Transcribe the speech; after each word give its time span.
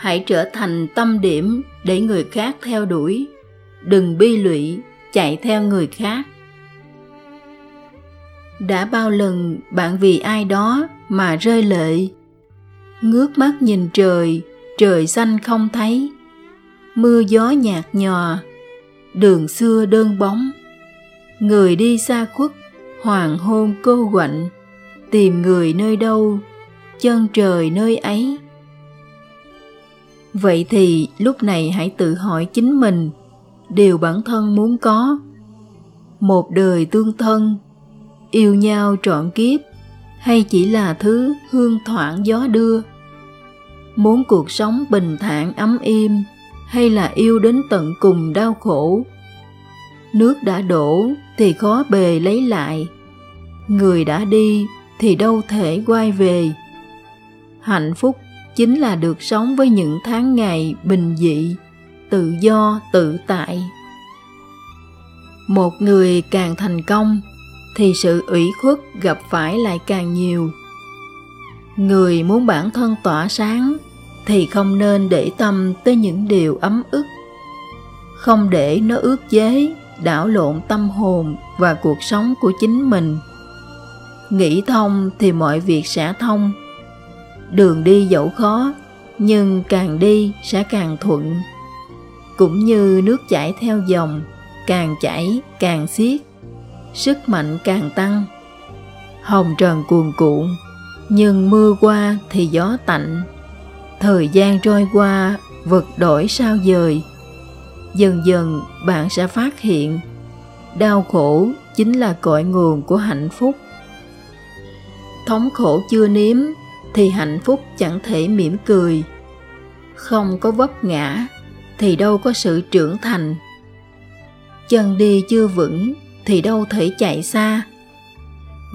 hãy 0.00 0.24
trở 0.26 0.44
thành 0.52 0.86
tâm 0.94 1.20
điểm 1.20 1.62
để 1.84 2.00
người 2.00 2.24
khác 2.24 2.56
theo 2.62 2.84
đuổi. 2.84 3.26
Đừng 3.82 4.18
bi 4.18 4.36
lụy, 4.36 4.78
chạy 5.12 5.38
theo 5.42 5.62
người 5.62 5.86
khác. 5.86 6.22
Đã 8.58 8.84
bao 8.84 9.10
lần 9.10 9.58
bạn 9.70 9.98
vì 10.00 10.18
ai 10.18 10.44
đó 10.44 10.88
mà 11.08 11.36
rơi 11.36 11.62
lệ. 11.62 12.06
Ngước 13.00 13.38
mắt 13.38 13.52
nhìn 13.60 13.88
trời 13.92 14.42
trời 14.78 15.06
xanh 15.06 15.38
không 15.38 15.68
thấy. 15.72 16.12
Mưa 16.94 17.20
gió 17.20 17.50
nhạt 17.50 17.84
nhòa 17.92 18.38
đường 19.14 19.48
xưa 19.48 19.86
đơn 19.86 20.18
bóng. 20.18 20.50
Người 21.40 21.76
đi 21.76 21.98
xa 21.98 22.26
khuất 22.34 22.50
hoàng 23.02 23.38
hôn 23.38 23.74
cô 23.82 24.08
quạnh. 24.12 24.48
Tìm 25.10 25.42
người 25.42 25.72
nơi 25.72 25.96
đâu 25.96 26.38
chân 27.00 27.28
trời 27.32 27.70
nơi 27.70 27.96
ấy 27.96 28.38
vậy 30.34 30.66
thì 30.68 31.08
lúc 31.18 31.42
này 31.42 31.70
hãy 31.70 31.90
tự 31.90 32.14
hỏi 32.14 32.44
chính 32.44 32.80
mình 32.80 33.10
điều 33.68 33.98
bản 33.98 34.22
thân 34.22 34.56
muốn 34.56 34.78
có. 34.78 35.18
Một 36.20 36.50
đời 36.50 36.84
tương 36.84 37.16
thân, 37.16 37.56
yêu 38.30 38.54
nhau 38.54 38.96
trọn 39.02 39.30
kiếp, 39.30 39.60
hay 40.18 40.42
chỉ 40.42 40.66
là 40.66 40.94
thứ 40.94 41.34
hương 41.50 41.78
thoảng 41.86 42.26
gió 42.26 42.46
đưa. 42.46 42.80
Muốn 43.96 44.24
cuộc 44.24 44.50
sống 44.50 44.84
bình 44.90 45.16
thản 45.20 45.52
ấm 45.52 45.78
im 45.82 46.22
hay 46.66 46.90
là 46.90 47.10
yêu 47.14 47.38
đến 47.38 47.62
tận 47.70 47.94
cùng 48.00 48.32
đau 48.32 48.54
khổ. 48.54 49.02
Nước 50.12 50.34
đã 50.42 50.60
đổ 50.60 51.10
thì 51.36 51.52
khó 51.52 51.84
bề 51.88 52.20
lấy 52.20 52.42
lại, 52.42 52.88
người 53.68 54.04
đã 54.04 54.24
đi 54.24 54.66
thì 54.98 55.14
đâu 55.14 55.40
thể 55.48 55.82
quay 55.86 56.12
về. 56.12 56.52
Hạnh 57.60 57.94
phúc 57.94 58.16
chính 58.60 58.80
là 58.80 58.96
được 58.96 59.22
sống 59.22 59.56
với 59.56 59.68
những 59.68 59.98
tháng 60.04 60.34
ngày 60.34 60.74
bình 60.84 61.16
dị, 61.16 61.56
tự 62.10 62.34
do, 62.40 62.80
tự 62.92 63.16
tại. 63.26 63.62
Một 65.46 65.72
người 65.82 66.22
càng 66.30 66.54
thành 66.56 66.82
công, 66.82 67.20
thì 67.76 67.92
sự 67.94 68.24
ủy 68.26 68.46
khuất 68.62 68.78
gặp 69.02 69.18
phải 69.30 69.58
lại 69.58 69.78
càng 69.86 70.14
nhiều. 70.14 70.50
Người 71.76 72.22
muốn 72.22 72.46
bản 72.46 72.70
thân 72.70 72.96
tỏa 73.02 73.28
sáng, 73.28 73.76
thì 74.26 74.46
không 74.46 74.78
nên 74.78 75.08
để 75.08 75.30
tâm 75.38 75.72
tới 75.84 75.96
những 75.96 76.28
điều 76.28 76.56
ấm 76.56 76.82
ức. 76.90 77.04
Không 78.16 78.50
để 78.50 78.80
nó 78.80 78.96
ước 78.96 79.30
chế, 79.30 79.74
đảo 80.02 80.28
lộn 80.28 80.60
tâm 80.68 80.90
hồn 80.90 81.36
và 81.58 81.74
cuộc 81.74 81.98
sống 82.02 82.34
của 82.40 82.52
chính 82.60 82.90
mình. 82.90 83.18
Nghĩ 84.30 84.62
thông 84.66 85.10
thì 85.18 85.32
mọi 85.32 85.60
việc 85.60 85.86
sẽ 85.86 86.12
thông 86.20 86.52
đường 87.52 87.84
đi 87.84 88.06
dẫu 88.06 88.30
khó, 88.36 88.72
nhưng 89.18 89.62
càng 89.68 89.98
đi 89.98 90.32
sẽ 90.42 90.62
càng 90.62 90.96
thuận. 91.00 91.36
Cũng 92.36 92.64
như 92.64 93.00
nước 93.04 93.20
chảy 93.28 93.54
theo 93.60 93.80
dòng, 93.86 94.22
càng 94.66 94.96
chảy 95.00 95.40
càng 95.60 95.86
xiết, 95.86 96.20
sức 96.94 97.28
mạnh 97.28 97.58
càng 97.64 97.90
tăng. 97.94 98.24
Hồng 99.22 99.54
trần 99.58 99.82
cuồn 99.88 100.12
cuộn, 100.16 100.48
nhưng 101.08 101.50
mưa 101.50 101.74
qua 101.80 102.18
thì 102.30 102.46
gió 102.46 102.76
tạnh. 102.86 103.22
Thời 104.00 104.28
gian 104.28 104.58
trôi 104.60 104.88
qua, 104.92 105.38
vật 105.64 105.84
đổi 105.96 106.28
sao 106.28 106.56
dời. 106.64 107.02
Dần 107.94 108.22
dần 108.26 108.62
bạn 108.86 109.10
sẽ 109.10 109.26
phát 109.26 109.60
hiện, 109.60 110.00
đau 110.78 111.06
khổ 111.12 111.48
chính 111.76 111.92
là 111.92 112.12
cội 112.12 112.44
nguồn 112.44 112.82
của 112.82 112.96
hạnh 112.96 113.28
phúc. 113.28 113.56
Thống 115.26 115.48
khổ 115.54 115.82
chưa 115.90 116.08
nếm 116.08 116.36
thì 116.94 117.10
hạnh 117.10 117.38
phúc 117.44 117.60
chẳng 117.78 117.98
thể 118.02 118.28
mỉm 118.28 118.56
cười. 118.66 119.02
Không 119.94 120.38
có 120.38 120.50
vấp 120.50 120.84
ngã, 120.84 121.26
thì 121.78 121.96
đâu 121.96 122.18
có 122.18 122.32
sự 122.32 122.60
trưởng 122.60 122.98
thành. 122.98 123.34
Chân 124.68 124.98
đi 124.98 125.24
chưa 125.28 125.46
vững, 125.46 125.94
thì 126.24 126.40
đâu 126.40 126.64
thể 126.70 126.90
chạy 126.98 127.22
xa. 127.22 127.62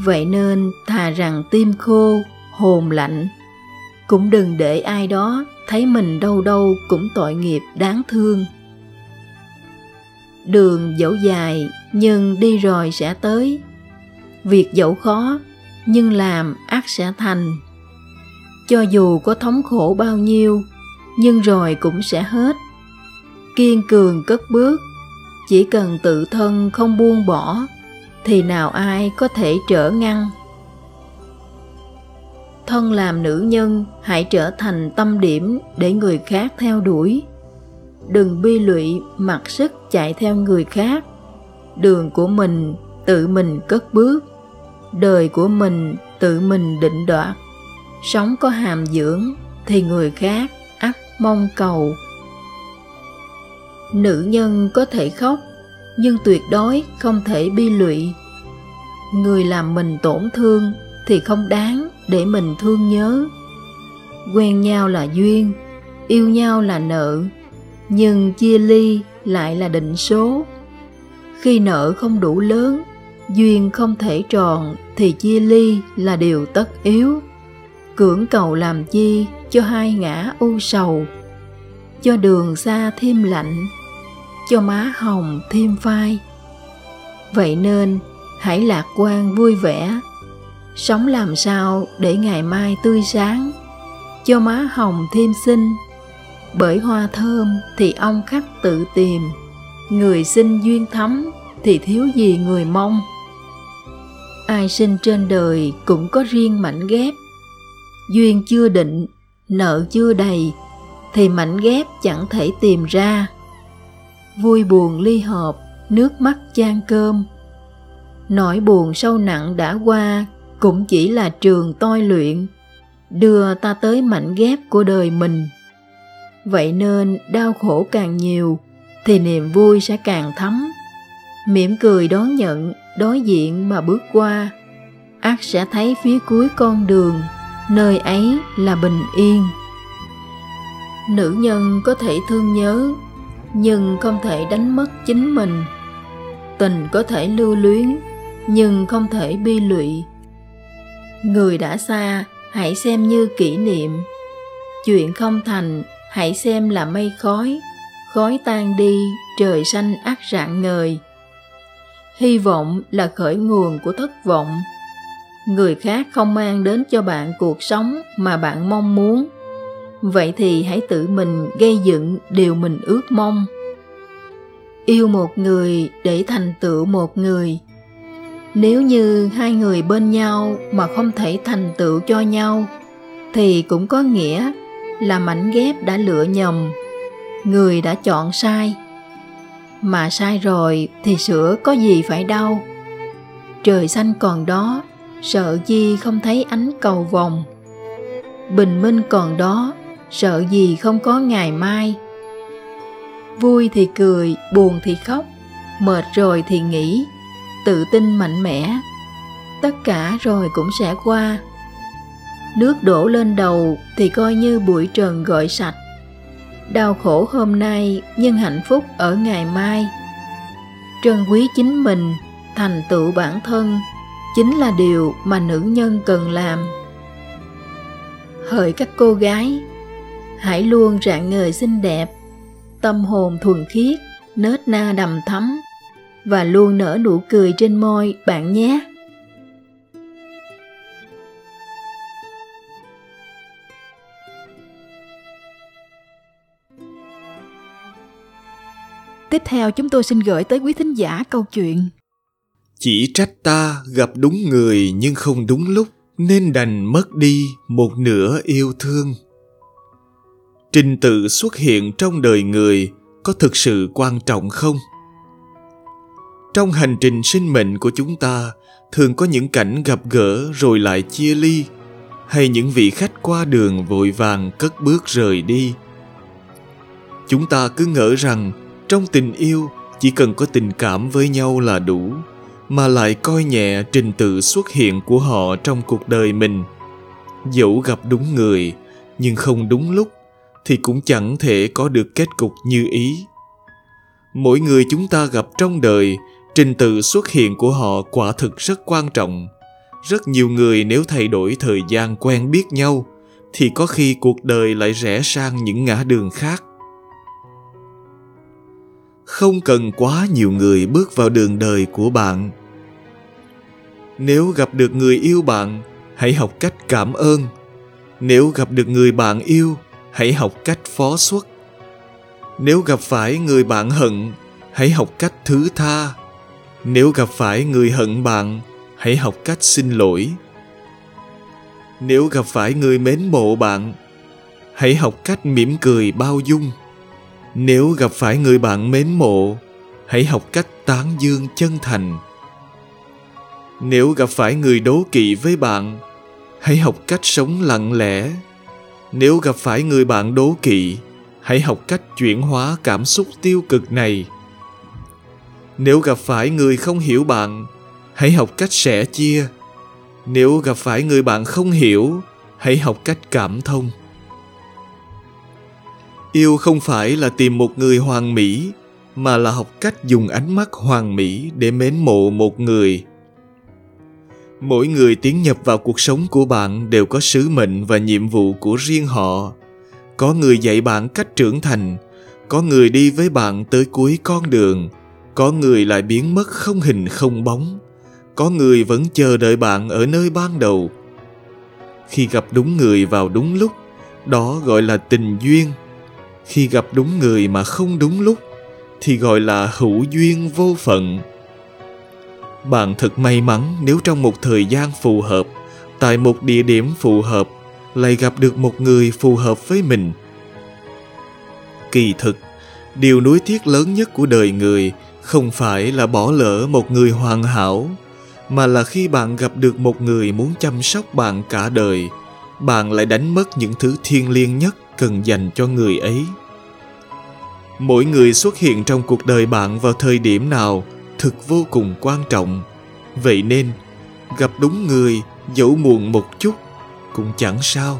Vậy 0.04 0.26
nên 0.26 0.72
thà 0.88 1.10
rằng 1.10 1.44
tim 1.52 1.74
khô, 1.78 2.22
hồn 2.52 2.92
lạnh. 2.92 3.28
Cũng 4.08 4.30
đừng 4.30 4.58
để 4.58 4.80
ai 4.80 5.08
đó 5.08 5.46
thấy 5.68 5.86
mình 5.86 6.20
đâu 6.20 6.42
đâu 6.42 6.76
cũng 6.88 7.10
tội 7.16 7.34
nghiệp, 7.34 7.62
đáng 7.76 8.02
thương. 8.08 8.46
Đường 10.46 10.94
dẫu 10.98 11.16
dài, 11.26 11.70
nhưng 11.94 12.40
đi 12.40 12.58
rồi 12.58 12.92
sẽ 12.92 13.14
tới. 13.14 13.60
Việc 14.44 14.74
dẫu 14.74 14.96
khó, 14.96 15.40
nhưng 15.86 16.14
làm 16.14 16.56
ác 16.68 16.90
sẽ 16.90 17.14
thành 17.18 17.58
cho 18.68 18.82
dù 18.82 19.20
có 19.20 19.34
thống 19.34 19.64
khổ 19.64 19.96
bao 19.98 20.18
nhiêu, 20.18 20.62
nhưng 21.20 21.42
rồi 21.42 21.76
cũng 21.76 22.02
sẽ 22.02 22.24
hết. 22.24 22.56
Kiên 23.56 23.82
cường 23.90 24.24
cất 24.28 24.42
bước, 24.52 24.82
chỉ 25.50 25.64
cần 25.64 25.98
tự 26.04 26.26
thân 26.26 26.70
không 26.74 26.98
buông 26.98 27.26
bỏ, 27.26 27.58
thì 28.24 28.42
nào 28.42 28.70
ai 28.70 29.12
có 29.18 29.28
thể 29.28 29.56
trở 29.70 29.92
ngăn? 29.92 30.30
Thân 32.68 32.92
làm 32.92 33.24
nữ 33.24 33.40
nhân, 33.40 33.86
hãy 34.02 34.24
trở 34.24 34.52
thành 34.52 34.92
tâm 34.96 35.20
điểm 35.20 35.60
để 35.78 35.94
người 35.94 36.18
khác 36.18 36.54
theo 36.58 36.82
đuổi. 36.82 37.24
Đừng 38.08 38.42
bi 38.42 38.60
lụy 38.60 39.02
mặc 39.18 39.50
sức 39.50 39.72
chạy 39.92 40.14
theo 40.14 40.36
người 40.36 40.64
khác. 40.64 41.06
Đường 41.76 42.10
của 42.10 42.28
mình 42.28 42.76
tự 43.06 43.28
mình 43.28 43.60
cất 43.68 43.94
bước. 43.94 44.24
Đời 44.92 45.28
của 45.28 45.48
mình 45.48 45.96
tự 46.20 46.40
mình 46.40 46.80
định 46.80 47.06
đoạt 47.06 47.36
sống 48.06 48.36
có 48.40 48.50
hàm 48.50 48.86
dưỡng 48.86 49.34
thì 49.66 49.82
người 49.82 50.12
khác 50.12 50.52
ắt 50.78 50.98
mong 51.20 51.48
cầu. 51.56 51.96
Nữ 53.94 54.26
nhân 54.28 54.70
có 54.74 54.86
thể 54.86 55.10
khóc, 55.10 55.40
nhưng 55.98 56.18
tuyệt 56.24 56.42
đối 56.52 56.84
không 57.00 57.22
thể 57.26 57.50
bi 57.50 57.70
lụy. 57.70 58.14
Người 59.16 59.44
làm 59.44 59.76
mình 59.76 59.98
tổn 60.04 60.30
thương 60.34 60.74
thì 61.08 61.20
không 61.20 61.50
đáng 61.50 61.88
để 62.08 62.26
mình 62.26 62.56
thương 62.60 62.90
nhớ. 62.90 63.26
Quen 64.36 64.62
nhau 64.62 64.88
là 64.88 65.04
duyên, 65.04 65.54
yêu 66.08 66.30
nhau 66.30 66.62
là 66.62 66.80
nợ, 66.80 67.24
nhưng 67.90 68.34
chia 68.34 68.58
ly 68.58 69.02
lại 69.26 69.56
là 69.56 69.68
định 69.68 69.96
số. 69.96 70.46
Khi 71.42 71.60
nợ 71.60 71.94
không 71.98 72.20
đủ 72.20 72.40
lớn, 72.40 72.84
duyên 73.30 73.72
không 73.72 73.96
thể 73.96 74.24
tròn 74.30 74.76
thì 74.96 75.12
chia 75.12 75.40
ly 75.40 75.80
là 75.96 76.16
điều 76.16 76.46
tất 76.46 76.84
yếu 76.84 77.22
cưỡng 77.96 78.26
cầu 78.26 78.56
làm 78.56 78.84
chi 78.84 79.26
cho 79.50 79.62
hai 79.62 79.94
ngã 79.94 80.34
u 80.40 80.60
sầu, 80.60 81.06
cho 82.02 82.18
đường 82.18 82.56
xa 82.56 82.92
thêm 83.00 83.24
lạnh, 83.24 83.68
cho 84.50 84.62
má 84.62 84.94
hồng 84.98 85.42
thêm 85.50 85.76
phai. 85.82 86.20
Vậy 87.34 87.56
nên, 87.56 88.00
hãy 88.40 88.62
lạc 88.62 88.86
quan 88.98 89.36
vui 89.36 89.56
vẻ, 89.56 90.00
sống 90.76 91.08
làm 91.08 91.36
sao 91.36 91.88
để 92.00 92.16
ngày 92.16 92.44
mai 92.44 92.76
tươi 92.84 93.02
sáng, 93.02 93.52
cho 94.26 94.40
má 94.40 94.70
hồng 94.74 95.06
thêm 95.14 95.32
xinh. 95.46 95.74
Bởi 96.54 96.78
hoa 96.78 97.08
thơm 97.14 97.48
thì 97.78 97.92
ông 97.92 98.22
khách 98.28 98.62
tự 98.64 98.86
tìm, 98.96 99.22
người 99.90 100.24
sinh 100.24 100.64
duyên 100.64 100.86
thắm 100.92 101.32
thì 101.64 101.78
thiếu 101.78 102.08
gì 102.16 102.38
người 102.38 102.66
mong. 102.66 103.02
Ai 104.48 104.70
sinh 104.70 104.98
trên 105.04 105.28
đời 105.28 105.74
cũng 105.86 106.08
có 106.12 106.24
riêng 106.30 106.62
mảnh 106.62 106.88
ghép 106.88 107.14
duyên 108.10 108.44
chưa 108.48 108.70
định, 108.70 109.06
nợ 109.50 109.86
chưa 109.90 110.14
đầy, 110.14 110.54
thì 111.14 111.30
mảnh 111.30 111.58
ghép 111.58 111.86
chẳng 112.04 112.26
thể 112.30 112.52
tìm 112.62 112.86
ra. 112.86 113.28
Vui 114.42 114.64
buồn 114.64 115.02
ly 115.02 115.20
hợp 115.20 115.58
nước 115.90 116.22
mắt 116.22 116.38
chan 116.54 116.80
cơm. 116.88 117.26
Nỗi 118.30 118.60
buồn 118.60 118.94
sâu 118.94 119.18
nặng 119.18 119.58
đã 119.58 119.78
qua, 119.84 120.26
cũng 120.60 120.86
chỉ 120.86 121.10
là 121.10 121.30
trường 121.30 121.74
toi 121.74 122.02
luyện, 122.02 122.48
đưa 123.10 123.54
ta 123.54 123.74
tới 123.74 124.02
mảnh 124.02 124.36
ghép 124.36 124.60
của 124.70 124.84
đời 124.84 125.10
mình. 125.10 125.48
Vậy 126.46 126.72
nên 126.72 127.18
đau 127.32 127.54
khổ 127.54 127.88
càng 127.92 128.18
nhiều, 128.18 128.60
thì 129.06 129.20
niềm 129.20 129.52
vui 129.52 129.80
sẽ 129.80 129.98
càng 129.98 130.32
thấm. 130.38 130.68
Mỉm 131.48 131.76
cười 131.80 132.08
đón 132.08 132.36
nhận, 132.36 132.74
đối 132.98 133.22
diện 133.22 133.70
mà 133.70 133.82
bước 133.82 134.02
qua, 134.14 134.50
ác 135.20 135.44
sẽ 135.44 135.66
thấy 135.72 135.96
phía 136.04 136.20
cuối 136.20 136.48
con 136.56 136.88
đường 136.88 137.22
nơi 137.70 137.98
ấy 137.98 138.38
là 138.58 138.76
bình 138.76 139.02
yên. 139.18 139.48
Nữ 141.10 141.36
nhân 141.38 141.82
có 141.86 141.94
thể 141.96 142.20
thương 142.30 142.54
nhớ, 142.54 142.94
nhưng 143.54 143.98
không 144.02 144.20
thể 144.24 144.46
đánh 144.52 144.76
mất 144.76 144.88
chính 145.06 145.36
mình. 145.36 145.64
Tình 146.58 146.88
có 146.92 147.04
thể 147.04 147.28
lưu 147.28 147.56
luyến, 147.56 148.00
nhưng 148.48 148.86
không 148.86 149.08
thể 149.08 149.36
bi 149.36 149.60
lụy. 149.60 150.04
Người 151.24 151.58
đã 151.58 151.78
xa, 151.78 152.24
hãy 152.52 152.76
xem 152.76 153.08
như 153.08 153.30
kỷ 153.38 153.58
niệm. 153.58 154.04
Chuyện 154.86 155.14
không 155.14 155.42
thành, 155.46 155.84
hãy 156.12 156.34
xem 156.34 156.70
là 156.70 156.86
mây 156.86 157.12
khói. 157.20 157.60
Khói 158.14 158.40
tan 158.46 158.78
đi, 158.78 158.98
trời 159.40 159.66
xanh 159.66 159.96
ắt 160.04 160.20
rạng 160.32 160.62
ngời. 160.62 161.00
Hy 162.18 162.38
vọng 162.38 162.82
là 162.92 163.12
khởi 163.16 163.36
nguồn 163.36 163.80
của 163.84 163.92
thất 163.92 164.26
vọng 164.26 164.62
người 165.46 165.76
khác 165.76 166.08
không 166.12 166.34
mang 166.34 166.64
đến 166.64 166.84
cho 166.92 167.02
bạn 167.02 167.34
cuộc 167.40 167.64
sống 167.64 168.02
mà 168.18 168.38
bạn 168.38 168.70
mong 168.70 168.96
muốn. 168.96 169.26
Vậy 170.02 170.34
thì 170.38 170.64
hãy 170.64 170.82
tự 170.90 171.08
mình 171.08 171.50
gây 171.60 171.78
dựng 171.78 172.18
điều 172.30 172.56
mình 172.56 172.80
ước 172.84 173.02
mong. 173.10 173.46
Yêu 174.86 175.08
một 175.08 175.38
người 175.38 175.90
để 176.04 176.24
thành 176.28 176.54
tựu 176.60 176.86
một 176.86 177.18
người. 177.18 177.60
Nếu 178.54 178.82
như 178.82 179.28
hai 179.28 179.52
người 179.52 179.82
bên 179.82 180.12
nhau 180.12 180.56
mà 180.72 180.88
không 180.96 181.12
thể 181.12 181.40
thành 181.46 181.72
tựu 181.78 182.00
cho 182.00 182.20
nhau, 182.20 182.66
thì 183.34 183.62
cũng 183.62 183.88
có 183.88 184.02
nghĩa 184.02 184.52
là 185.02 185.20
mảnh 185.20 185.52
ghép 185.52 185.84
đã 185.84 185.98
lựa 185.98 186.24
nhầm. 186.24 186.72
Người 187.44 187.82
đã 187.82 187.96
chọn 187.96 188.32
sai. 188.32 188.76
Mà 189.82 190.10
sai 190.10 190.38
rồi 190.38 190.88
thì 191.04 191.18
sửa 191.18 191.56
có 191.64 191.72
gì 191.72 192.02
phải 192.02 192.24
đau? 192.24 192.64
Trời 193.64 193.88
xanh 193.88 194.14
còn 194.20 194.46
đó 194.46 194.84
sợ 195.26 195.58
gì 195.66 195.98
không 195.98 196.20
thấy 196.20 196.46
ánh 196.50 196.72
cầu 196.82 197.04
vồng 197.12 197.44
bình 198.50 198.82
minh 198.82 199.02
còn 199.10 199.38
đó, 199.38 199.74
sợ 200.12 200.44
gì 200.50 200.76
không 200.76 201.00
có 201.00 201.20
ngày 201.20 201.52
mai. 201.52 201.96
Vui 203.40 203.70
thì 203.74 203.88
cười, 203.96 204.36
buồn 204.54 204.80
thì 204.84 204.96
khóc, 204.96 205.26
mệt 205.80 206.06
rồi 206.14 206.44
thì 206.48 206.60
nghỉ 206.60 207.06
tự 207.66 207.86
tin 207.92 208.16
mạnh 208.16 208.44
mẽ, 208.44 208.80
tất 209.62 209.76
cả 209.84 210.18
rồi 210.22 210.50
cũng 210.54 210.70
sẽ 210.80 210.94
qua. 211.04 211.38
Nước 212.58 212.74
đổ 212.82 213.08
lên 213.08 213.36
đầu 213.36 213.78
thì 213.98 214.10
coi 214.10 214.36
như 214.36 214.60
bụi 214.60 214.88
trần 214.94 215.24
gội 215.24 215.48
sạch. 215.48 215.76
Đau 216.74 216.94
khổ 216.94 217.28
hôm 217.32 217.60
nay, 217.60 218.02
nhưng 218.18 218.38
hạnh 218.38 218.62
phúc 218.68 218.86
ở 218.98 219.16
ngày 219.16 219.46
mai. 219.46 219.88
Trân 221.04 221.26
quý 221.32 221.48
chính 221.56 221.84
mình, 221.84 222.14
thành 222.56 222.82
tựu 222.90 223.12
bản 223.12 223.40
thân 223.44 223.80
chính 224.36 224.58
là 224.58 224.72
điều 224.78 225.16
mà 225.24 225.40
nữ 225.40 225.60
nhân 225.60 226.00
cần 226.06 226.32
làm. 226.32 226.60
Hỡi 228.50 228.72
các 228.72 228.90
cô 228.98 229.14
gái, 229.14 229.60
hãy 230.40 230.64
luôn 230.64 231.00
rạng 231.02 231.30
ngời 231.30 231.54
xinh 231.54 231.82
đẹp, 231.82 232.12
tâm 232.82 233.06
hồn 233.06 233.38
thuần 233.42 233.66
khiết, 233.70 234.00
nết 234.36 234.68
na 234.68 234.94
đầm 234.94 235.20
thắm, 235.26 235.62
và 236.26 236.44
luôn 236.44 236.78
nở 236.78 236.98
nụ 237.02 237.22
cười 237.30 237.54
trên 237.58 237.76
môi 237.76 238.18
bạn 238.26 238.54
nhé. 238.54 238.80
Tiếp 249.30 249.42
theo, 249.46 249.72
chúng 249.72 249.90
tôi 249.90 250.04
xin 250.04 250.20
gửi 250.20 250.44
tới 250.44 250.60
quý 250.60 250.74
thính 250.74 250.94
giả 250.94 251.24
câu 251.30 251.46
chuyện. 251.52 251.90
Chỉ 252.86 253.12
trách 253.14 253.44
ta 253.44 253.82
gặp 253.94 254.10
đúng 254.16 254.50
người 254.50 254.92
nhưng 254.96 255.16
không 255.16 255.48
đúng 255.48 255.68
lúc, 255.68 255.88
Nên 256.18 256.54
đành 256.54 256.86
mất 256.86 257.16
đi 257.16 257.46
một 257.68 257.98
nửa 257.98 258.40
yêu 258.44 258.74
thương 258.80 259.14
Trình 260.72 261.00
tự 261.00 261.28
xuất 261.28 261.56
hiện 261.56 261.92
trong 261.98 262.22
đời 262.22 262.44
người 262.44 262.92
có 263.24 263.34
thực 263.34 263.56
sự 263.56 263.90
quan 263.94 264.20
trọng 264.26 264.50
không? 264.50 264.78
Trong 266.54 266.72
hành 266.72 266.98
trình 267.02 267.24
sinh 267.24 267.54
mệnh 267.54 267.78
của 267.78 267.92
chúng 267.96 268.16
ta, 268.16 268.52
thường 268.92 269.14
có 269.14 269.26
những 269.26 269.48
cảnh 269.48 269.84
gặp 269.84 270.00
gỡ 270.10 270.52
rồi 270.54 270.80
lại 270.80 271.02
chia 271.02 271.36
ly, 271.36 271.66
hay 272.28 272.48
những 272.48 272.70
vị 272.70 272.90
khách 272.90 273.22
qua 273.22 273.46
đường 273.46 273.86
vội 273.86 274.12
vàng 274.12 274.52
cất 274.60 274.82
bước 274.82 275.04
rời 275.06 275.42
đi. 275.42 275.74
Chúng 277.28 277.46
ta 277.46 277.68
cứ 277.68 277.86
ngỡ 277.86 278.16
rằng 278.16 278.52
trong 278.88 279.08
tình 279.08 279.34
yêu, 279.34 279.70
chỉ 280.00 280.12
cần 280.12 280.34
có 280.34 280.46
tình 280.46 280.72
cảm 280.72 281.10
với 281.10 281.30
nhau 281.30 281.60
là 281.60 281.80
đủ 281.80 282.14
mà 282.70 282.88
lại 282.88 283.14
coi 283.14 283.44
nhẹ 283.44 283.84
trình 283.92 284.12
tự 284.18 284.42
xuất 284.42 284.70
hiện 284.70 285.02
của 285.06 285.20
họ 285.20 285.56
trong 285.56 285.82
cuộc 285.88 286.10
đời 286.10 286.34
mình. 286.34 286.64
Dẫu 287.52 287.80
gặp 287.80 288.00
đúng 288.10 288.36
người, 288.36 288.74
nhưng 289.18 289.36
không 289.36 289.70
đúng 289.70 289.92
lúc, 289.92 290.12
thì 290.66 290.78
cũng 290.78 291.02
chẳng 291.02 291.38
thể 291.38 291.70
có 291.74 291.90
được 291.90 292.08
kết 292.16 292.28
cục 292.38 292.54
như 292.66 292.88
ý. 292.92 293.26
Mỗi 294.34 294.60
người 294.60 294.86
chúng 294.90 295.08
ta 295.08 295.26
gặp 295.26 295.48
trong 295.58 295.82
đời, 295.82 296.18
trình 296.56 296.74
tự 296.74 297.02
xuất 297.02 297.30
hiện 297.30 297.56
của 297.56 297.72
họ 297.72 298.02
quả 298.02 298.32
thực 298.32 298.58
rất 298.58 298.82
quan 298.86 299.10
trọng. 299.10 299.48
Rất 300.10 300.28
nhiều 300.28 300.50
người 300.50 300.84
nếu 300.84 301.04
thay 301.04 301.28
đổi 301.28 301.58
thời 301.60 301.82
gian 301.90 302.16
quen 302.16 302.52
biết 302.52 302.64
nhau, 302.72 303.06
thì 303.54 303.70
có 303.76 303.86
khi 303.86 304.14
cuộc 304.14 304.44
đời 304.44 304.76
lại 304.76 304.92
rẽ 304.92 305.22
sang 305.24 305.64
những 305.64 305.86
ngã 305.86 306.04
đường 306.04 306.30
khác 306.30 306.64
không 309.26 309.62
cần 309.62 309.92
quá 309.92 310.28
nhiều 310.34 310.52
người 310.52 310.86
bước 310.86 311.16
vào 311.16 311.30
đường 311.30 311.60
đời 311.60 311.86
của 311.86 312.10
bạn. 312.10 312.50
Nếu 314.18 314.48
gặp 314.48 314.74
được 314.74 314.96
người 314.96 315.16
yêu 315.18 315.42
bạn, 315.42 315.82
hãy 316.16 316.34
học 316.34 316.54
cách 316.60 316.74
cảm 316.88 317.14
ơn. 317.14 317.42
Nếu 318.20 318.48
gặp 318.48 318.72
được 318.72 318.88
người 318.88 319.12
bạn 319.12 319.40
yêu, 319.40 319.78
hãy 320.12 320.34
học 320.34 320.54
cách 320.66 320.80
phó 320.96 321.18
xuất. 321.18 321.48
Nếu 322.60 322.82
gặp 322.82 323.00
phải 323.00 323.38
người 323.38 323.64
bạn 323.64 323.90
hận, 323.90 324.32
hãy 324.74 324.90
học 324.90 325.10
cách 325.20 325.34
thứ 325.46 325.70
tha. 325.76 326.14
Nếu 326.84 327.10
gặp 327.12 327.30
phải 327.30 327.64
người 327.64 327.92
hận 327.92 328.24
bạn, 328.24 328.62
hãy 328.98 329.16
học 329.16 329.36
cách 329.46 329.58
xin 329.64 329.92
lỗi. 329.92 330.32
Nếu 332.00 332.26
gặp 332.26 332.46
phải 332.46 332.74
người 332.74 332.98
mến 332.98 333.32
mộ 333.32 333.56
bạn, 333.56 333.94
hãy 334.74 334.96
học 334.96 335.16
cách 335.24 335.46
mỉm 335.46 335.78
cười 335.82 336.12
bao 336.12 336.40
dung 336.40 336.72
nếu 337.56 337.90
gặp 337.90 338.12
phải 338.12 338.38
người 338.38 338.58
bạn 338.58 338.92
mến 338.92 339.14
mộ, 339.14 339.58
hãy 340.08 340.26
học 340.26 340.46
cách 340.52 340.68
tán 340.86 341.16
dương 341.20 341.48
chân 341.56 341.78
thành. 341.82 342.18
Nếu 343.82 344.10
gặp 344.10 344.30
phải 344.30 344.56
người 344.56 344.80
đố 344.80 345.06
kỵ 345.12 345.36
với 345.36 345.56
bạn, 345.56 346.00
hãy 346.60 346.78
học 346.78 346.96
cách 347.08 347.20
sống 347.24 347.62
lặng 347.62 347.94
lẽ. 347.94 348.32
Nếu 349.12 349.38
gặp 349.38 349.56
phải 349.56 349.84
người 349.84 350.06
bạn 350.06 350.36
đố 350.36 350.56
kỵ, 350.62 350.98
hãy 351.42 351.62
học 351.62 351.80
cách 351.88 352.02
chuyển 352.18 352.42
hóa 352.42 352.78
cảm 352.84 353.06
xúc 353.06 353.28
tiêu 353.42 353.64
cực 353.70 353.92
này. 353.92 354.26
Nếu 355.78 356.00
gặp 356.00 356.18
phải 356.18 356.50
người 356.50 356.78
không 356.78 357.00
hiểu 357.00 357.24
bạn, 357.24 357.66
hãy 358.14 358.32
học 358.32 358.50
cách 358.58 358.74
sẻ 358.74 359.06
chia. 359.06 359.48
Nếu 360.26 360.58
gặp 360.58 360.78
phải 360.78 361.04
người 361.04 361.22
bạn 361.22 361.46
không 361.46 361.72
hiểu, 361.72 362.22
hãy 362.58 362.78
học 362.78 363.02
cách 363.06 363.32
cảm 363.32 363.62
thông 363.62 363.92
yêu 366.36 366.58
không 366.58 366.80
phải 366.80 367.18
là 367.18 367.30
tìm 367.30 367.58
một 367.58 367.80
người 367.80 367.98
hoàn 367.98 368.36
mỹ, 368.36 368.72
mà 369.16 369.38
là 369.38 369.52
học 369.52 369.72
cách 369.82 370.04
dùng 370.04 370.28
ánh 370.28 370.56
mắt 370.56 370.74
hoàn 370.74 371.16
mỹ 371.16 371.52
để 371.58 371.72
mến 371.72 371.98
mộ 371.98 372.30
một 372.30 372.60
người. 372.60 373.04
Mỗi 374.62 374.88
người 374.88 375.16
tiến 375.16 375.42
nhập 375.42 375.58
vào 375.64 375.78
cuộc 375.78 376.00
sống 376.00 376.28
của 376.32 376.46
bạn 376.46 376.90
đều 376.90 377.06
có 377.06 377.20
sứ 377.20 377.50
mệnh 377.50 377.86
và 377.86 377.98
nhiệm 377.98 378.28
vụ 378.28 378.54
của 378.54 378.76
riêng 378.76 379.08
họ. 379.08 379.54
Có 380.18 380.34
người 380.34 380.58
dạy 380.58 380.82
bạn 380.82 381.10
cách 381.10 381.36
trưởng 381.36 381.62
thành, 381.62 381.98
có 382.48 382.62
người 382.62 382.90
đi 382.90 383.12
với 383.12 383.30
bạn 383.30 383.66
tới 383.66 383.86
cuối 383.86 384.20
con 384.24 384.50
đường, 384.50 384.90
có 385.36 385.52
người 385.52 385.86
lại 385.86 386.02
biến 386.02 386.36
mất 386.36 386.48
không 386.48 386.82
hình 386.82 387.08
không 387.08 387.44
bóng, 387.44 387.80
có 388.36 388.50
người 388.50 388.84
vẫn 388.84 389.04
chờ 389.14 389.38
đợi 389.38 389.56
bạn 389.56 389.90
ở 389.90 390.06
nơi 390.06 390.30
ban 390.30 390.60
đầu. 390.60 390.90
Khi 392.10 392.28
gặp 392.28 392.46
đúng 392.52 392.78
người 392.78 393.06
vào 393.06 393.30
đúng 393.30 393.56
lúc, 393.56 393.72
đó 394.26 394.62
gọi 394.66 394.82
là 394.82 394.98
tình 394.98 395.38
duyên 395.42 395.72
khi 396.46 396.68
gặp 396.68 396.86
đúng 396.92 397.20
người 397.20 397.48
mà 397.48 397.64
không 397.64 398.00
đúng 398.00 398.22
lúc, 398.22 398.40
thì 399.02 399.18
gọi 399.18 399.40
là 399.40 399.72
hữu 399.78 400.04
duyên 400.04 400.50
vô 400.50 400.76
phận. 400.80 401.20
Bạn 402.64 402.96
thật 402.98 403.20
may 403.20 403.42
mắn 403.42 403.76
nếu 403.82 404.00
trong 404.04 404.22
một 404.22 404.42
thời 404.42 404.66
gian 404.66 404.92
phù 405.02 405.22
hợp, 405.22 405.48
tại 406.00 406.18
một 406.18 406.44
địa 406.44 406.64
điểm 406.64 406.92
phù 407.00 407.22
hợp, 407.22 407.48
lại 407.96 408.16
gặp 408.16 408.34
được 408.40 408.58
một 408.58 408.82
người 408.82 409.12
phù 409.12 409.36
hợp 409.36 409.68
với 409.68 409.82
mình. 409.82 410.12
Kỳ 411.92 412.14
thực, 412.18 412.38
điều 412.96 413.22
nuối 413.22 413.40
tiếc 413.40 413.68
lớn 413.68 413.94
nhất 413.94 414.14
của 414.14 414.26
đời 414.26 414.52
người 414.52 414.92
không 415.22 415.52
phải 415.52 415.92
là 415.92 416.08
bỏ 416.08 416.32
lỡ 416.32 416.68
một 416.68 416.92
người 416.92 417.10
hoàn 417.10 417.44
hảo, 417.44 417.90
mà 418.50 418.68
là 418.68 418.84
khi 418.84 419.08
bạn 419.08 419.36
gặp 419.36 419.52
được 419.56 419.80
một 419.80 420.02
người 420.02 420.32
muốn 420.32 420.54
chăm 420.60 420.82
sóc 420.82 421.14
bạn 421.14 421.44
cả 421.50 421.70
đời, 421.70 422.04
bạn 422.60 422.92
lại 422.92 423.06
đánh 423.06 423.34
mất 423.36 423.58
những 423.58 423.74
thứ 423.80 423.96
thiêng 424.04 424.30
liêng 424.30 424.60
nhất 424.60 424.76
cần 424.98 425.26
dành 425.26 425.50
cho 425.56 425.68
người 425.68 425.98
ấy. 425.98 426.26
Mỗi 427.80 428.06
người 428.06 428.34
xuất 428.34 428.58
hiện 428.58 428.84
trong 428.84 429.04
cuộc 429.04 429.26
đời 429.26 429.46
bạn 429.46 429.80
vào 429.80 429.94
thời 429.94 430.20
điểm 430.20 430.50
nào 430.50 430.84
thực 431.18 431.48
vô 431.48 431.66
cùng 431.70 431.96
quan 432.02 432.24
trọng. 432.30 432.62
Vậy 433.24 433.42
nên, 433.42 433.72
gặp 434.38 434.52
đúng 434.60 434.88
người, 434.88 435.22
dẫu 435.54 435.76
muộn 435.76 436.12
một 436.12 436.40
chút, 436.40 436.56
cũng 437.14 437.32
chẳng 437.38 437.58
sao. 437.62 438.00